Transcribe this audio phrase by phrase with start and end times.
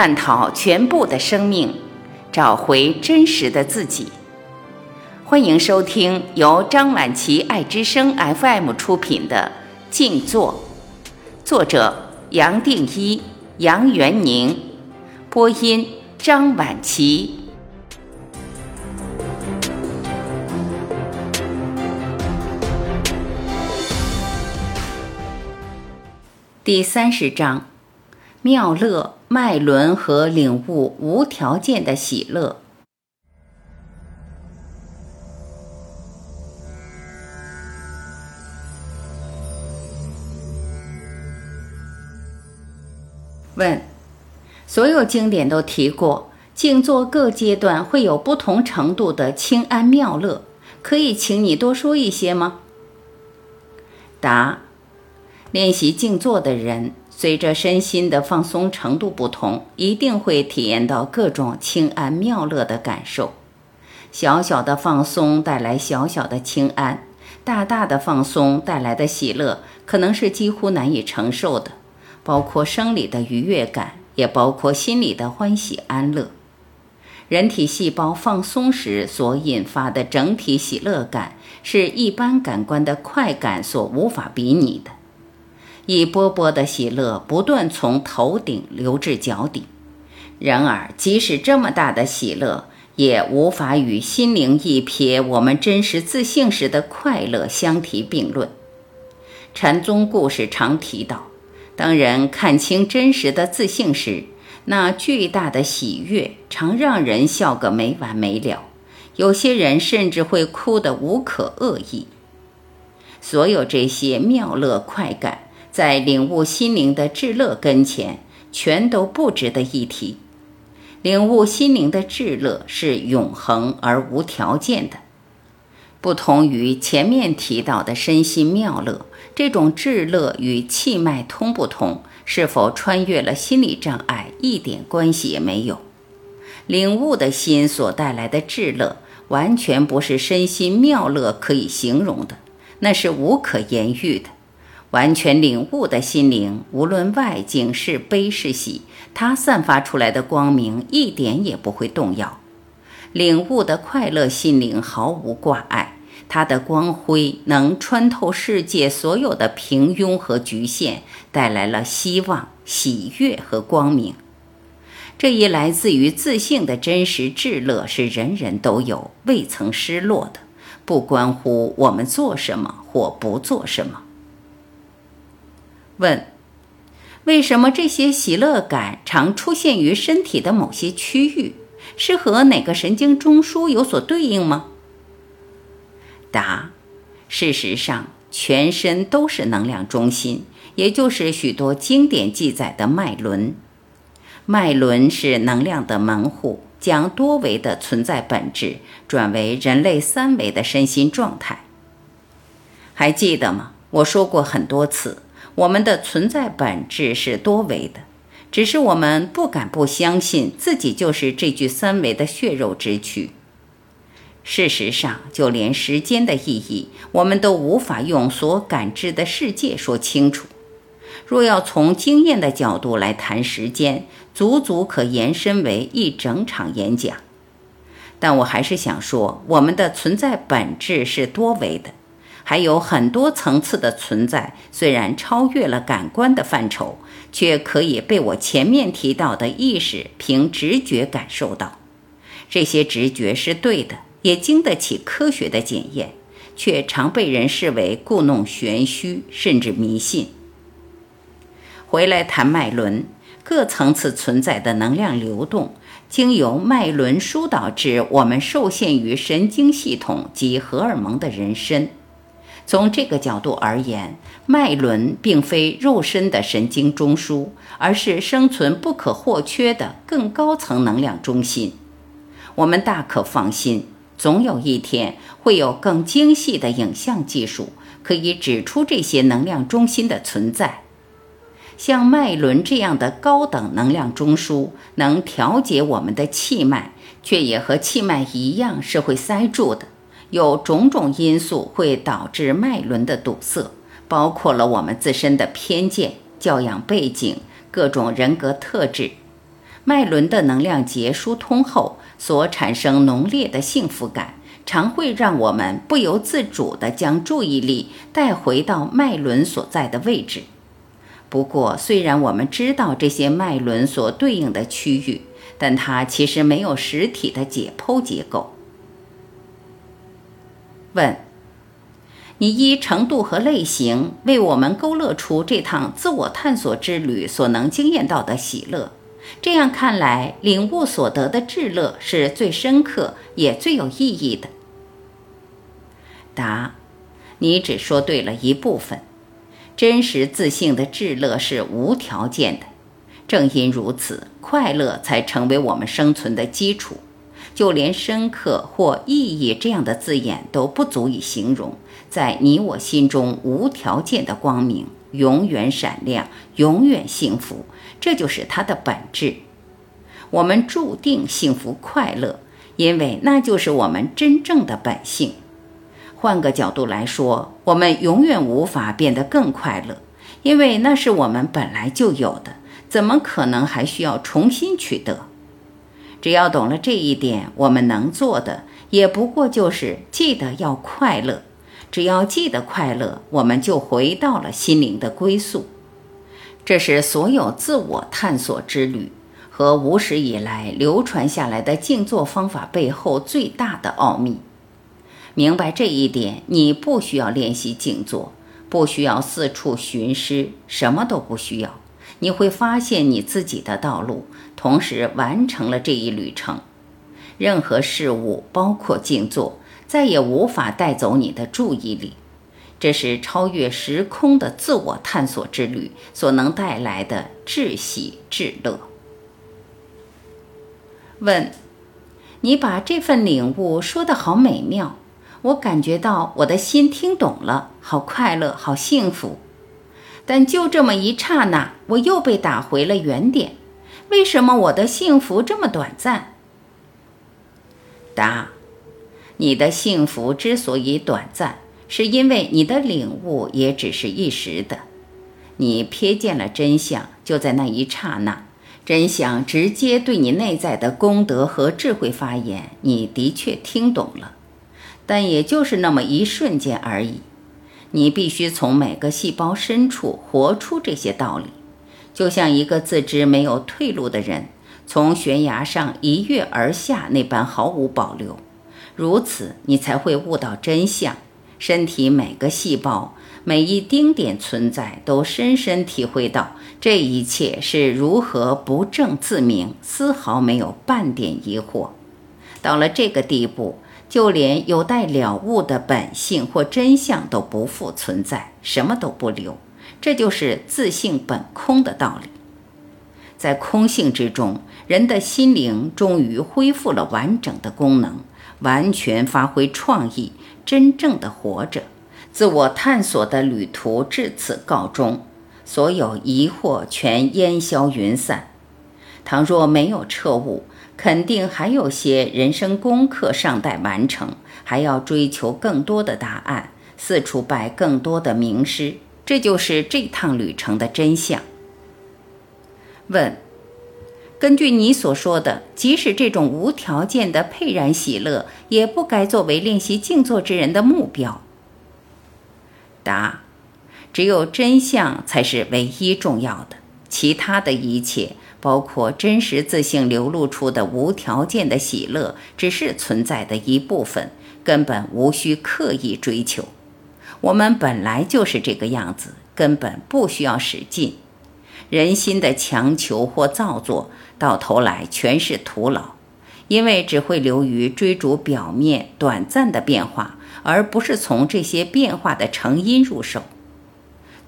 [0.00, 1.74] 探讨全部的生命，
[2.32, 4.10] 找回真实的自己。
[5.26, 9.52] 欢迎收听由张晚琪爱之声 FM 出品的
[9.94, 10.64] 《静坐》，
[11.44, 13.20] 作者杨定一、
[13.58, 14.56] 杨元宁，
[15.28, 15.86] 播音
[16.16, 17.40] 张晚琪。
[26.64, 27.66] 第三十章：
[28.42, 32.56] 妙乐、脉轮和领悟无条件的喜乐。
[43.56, 43.82] 问：
[44.66, 50.40] 所有经典都提过，静坐各阶段会有不同程度的清安妙乐，
[50.80, 52.60] 可以请你多说一些吗？
[54.18, 54.60] 答：
[55.52, 63.32] 练习静坐的人，随着身心的放松程度不同，一定会体验到各种清安妙乐的感受。
[64.12, 67.02] 小小的放松带来小小的清安，
[67.42, 71.72] 大大的放松带来的喜乐，可能是几乎难以承受的。
[72.22, 76.30] 包括生理的愉悦感，也包括心理的欢喜安乐。
[77.28, 84.90] 人体细胞放松时所引发的整体喜乐感，是一般感官的快感所无法比拟的。
[85.92, 89.64] 一波波的喜乐不断从头顶流至脚底。
[90.38, 98.48] 然而，即使这么大的喜乐，也无法与心灵一瞥我们真实自信时的快乐相提并论。
[99.52, 101.26] 禅宗故事常提到。
[101.74, 104.26] 当人看清真实的自信时，
[104.66, 108.62] 那巨大的喜悦常让人笑个没完没了。
[109.16, 112.06] 有些人甚至会哭得无可遏意。
[113.20, 118.18] 所有这些妙乐快感，在领悟心灵的至乐跟前，
[118.50, 120.16] 全都不值得一提。
[121.02, 124.98] 领悟心灵的至乐是永恒而无条件的。
[126.00, 135.80] 不同于前面提到的身心妙乐，这种至乐与气脉通不通，是否穿越了心理障碍，一点关系也没有。
[136.66, 138.96] 领悟的心所带来的至乐，
[139.28, 142.36] 完全不是身心妙乐可以形容的，
[142.80, 144.30] 那是无可言喻的。
[144.90, 148.82] 完全领悟的心灵，无论外境是悲是喜，
[149.14, 152.38] 它散发出来的光明一点也不会动摇。
[153.12, 155.96] 领悟的快乐心灵毫无挂碍，
[156.28, 164.14] 它的光辉能穿透世界所有的平庸和局限，带来了希望、喜悦和光明。
[165.18, 170.40] 这一来自于自信的真实至乐是人人都有、未曾失落的，
[170.84, 174.02] 不关乎我们做什么或不做什么。
[176.00, 176.26] 问：
[177.24, 181.54] 为什么这些喜乐感常出现于身体的某些区域？
[181.96, 184.66] 是和哪个神经中枢有所对应吗？
[186.30, 186.70] 答：
[187.28, 190.46] 事实上，全身都是能量中心，
[190.76, 193.54] 也就是许多经典记载的脉轮。
[194.46, 201.64] 脉轮是能量的门户，将多维的存在本质转为人类三维的身心状态。
[202.94, 203.72] 还记得吗？
[203.90, 205.22] 我说过很多次，
[205.54, 208.00] 我们的存在本质是多维的。
[208.52, 213.30] 只是我们不敢不相信自己就是这具三维的血肉之躯。
[214.42, 220.48] 事实上，就连时间的意义，我们都无法用所感知的世界说清楚。
[221.26, 227.18] 若要从经验的角度来谈时间，足足可延伸为一整场演讲。
[228.18, 231.90] 但我还是想说，我们的存在本质是多维的，
[232.44, 236.98] 还有很多层次的存在，虽然超越了感官的范畴。
[237.32, 241.78] 却可以被我前面提到的意识凭直觉感受到，
[242.48, 246.10] 这些直觉是对的，也经得起科学的检验，
[246.56, 250.30] 却常被人视为故弄玄虚，甚至迷信。
[251.86, 253.04] 回来谈脉轮，
[253.44, 255.74] 各层次存在的能量流动，
[256.08, 261.90] 经由脉轮疏导至我们受限于神经系统及荷尔蒙的人身。
[262.70, 271.72] 从这个角度而言，脉轮并非肉身的神经中枢，而是生存不可或缺的更高层能量中心。
[272.54, 277.70] 我们大可放心，总有一天会有更精细的影像技术
[278.04, 280.82] 可以指出这些能量中心的存在。
[281.76, 286.92] 像脉轮这样的高等能量中枢，能调节我们的气脉，
[287.24, 289.88] 却也和气脉一样是会塞住的。
[290.30, 293.70] 有种种因素会导致脉轮的堵塞，
[294.06, 297.36] 包括了我们自身的偏见、教养背景、
[297.70, 299.10] 各种人格特质。
[299.82, 304.34] 脉轮的能量结疏通后所产生浓烈的幸福感，
[304.64, 310.42] 常会让我们不由自主地将注意力带回到脉轮所在的位置。
[311.28, 315.22] 不过，虽然我们知道这些脉轮所对应的区域，
[315.58, 318.54] 但它其实没有实体的解剖结构。
[320.92, 321.16] 问：
[322.38, 328.92] 你依程度和类型为我们勾勒出这趟自我探索之旅所能经验到的喜乐。
[329.42, 334.48] 这样看来，领悟所得的至乐是最深刻也最有意义的。
[336.34, 336.74] 答：
[337.38, 339.00] 你只说对了一部分。
[339.76, 342.66] 真实自信的至乐是无条件的，
[343.26, 346.96] 正因如此，快乐才成为我们生存的基础。
[347.60, 351.74] 就连深刻或意义这样的字眼都不足以形容，
[352.08, 357.66] 在你我心中无条件的光明，永远闪亮，永远幸福，
[358.00, 359.34] 这就是它的本质。
[360.30, 362.40] 我们注定幸福快乐，
[362.76, 365.34] 因为那就是我们真正的本性。
[366.16, 369.98] 换个角度来说，我们永远无法变得更快乐，
[370.42, 372.54] 因为那是我们本来就有的，
[372.88, 375.26] 怎么可能还需要重新取得？
[376.20, 381.42] 只要懂了这一点，我们能做的也不过就是记得要快乐。
[381.90, 385.66] 只要记得快乐，我们就回到了心灵的归宿。
[386.64, 389.10] 这是所有自我探索之旅
[389.50, 394.38] 和无始以来流传下来的静坐方法背后最大的奥秘。
[395.34, 398.32] 明白这一点，你不需要练习静坐，
[398.68, 401.74] 不需要四处寻师，什么都不需要。
[402.20, 404.24] 你会发现你自己的道路，
[404.56, 406.60] 同时完成了这一旅程。
[407.36, 412.14] 任何事物，包括静坐，再也无法带走你的注意力。
[412.78, 418.80] 这是超越时空的自我探索之旅所能带来的至喜至乐。
[421.18, 421.52] 问：
[422.40, 424.96] 你把这份领悟说得好美妙，
[425.42, 429.38] 我感觉到我的心听懂了，好快乐，好幸福。
[430.26, 433.54] 但就这么一刹那，我又被打回了原点。
[434.10, 436.34] 为什么我的幸福这么短暂？
[438.14, 438.48] 答：
[439.36, 441.58] 你的幸福之所以短暂，
[441.88, 444.80] 是因为你的领悟也只是一时的。
[445.58, 448.46] 你瞥见了真相，就在那一刹那，
[448.84, 454.32] 真相直接对你内在的功德和智慧发言，你的确听懂了，
[455.06, 457.20] 但也就是那么一瞬间而已。
[457.92, 461.46] 你必须从每个细胞深处活出这些道理，
[462.14, 464.46] 就像一个自知没有退路的人
[464.86, 468.36] 从悬崖上一跃而下那般毫无保留。
[468.94, 471.16] 如此，你才会悟到真相。
[471.58, 473.14] 身体每个细胞、
[473.44, 481.90] 每一丁点存在，都深深体会到这一切是如何不正自明，丝毫没有半点疑惑。
[482.62, 483.78] 到了这个地步。
[484.10, 489.56] 就连有待了悟的本性或真相都不复存在，什么都不留，
[490.00, 492.28] 这就是自性本空的道理。
[493.38, 498.16] 在空性之中，人的心灵终于恢复了完整的功能，
[498.58, 500.32] 完全发挥创意，
[500.66, 501.84] 真正的活着。
[502.32, 505.24] 自我探索的旅途至此告终，
[505.64, 508.48] 所有疑惑全烟消云散。
[509.24, 510.64] 倘若没有彻悟，
[511.02, 518.96] 肯定还有些人生功课尚待完成，还要追求更多的答案，四处拜更多的名师。
[519.24, 521.40] 这就是这趟旅程的真相。
[523.06, 523.38] 问：
[524.38, 531.40] 根据你所说的，即使这种无条件的沛然喜乐，也不该作为练习静坐之人的目标。
[533.02, 533.40] 答：
[534.12, 536.76] 只有真相才是唯一重要的，
[537.10, 538.36] 其他的一切。
[538.62, 544.30] 包括真实自性流露出的无条件的喜乐，只是存在的一部分，
[544.62, 546.68] 根本无需刻意追求。
[547.40, 551.16] 我们本来就是这个样子，根本不需要使劲。
[551.88, 556.10] 人心的强求或造作，到头来全是徒劳，
[556.68, 563.44] 因为只会流于追逐表面短暂的变化，而不是从这些变化的成因入手。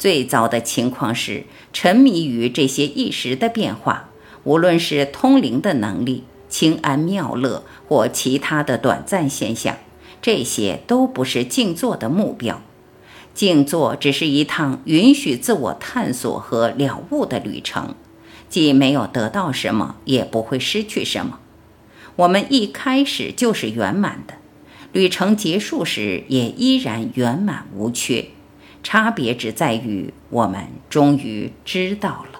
[0.00, 4.08] 最糟的情况是沉迷于这些一时的变化，
[4.44, 9.76] 无论是通灵的能力、清安妙乐或其他的短暂现象，
[10.22, 12.62] 这些都不是静坐的目标。
[13.34, 17.94] 静坐只是一趟允许自我探索和了悟的旅程，
[18.48, 21.40] 既没有得到什么，也不会失去什么。
[22.16, 24.36] 我们一开始就是圆满的，
[24.94, 28.28] 旅程结束时也依然圆满无缺。
[28.82, 32.39] 差别只在于，我们终于知道了。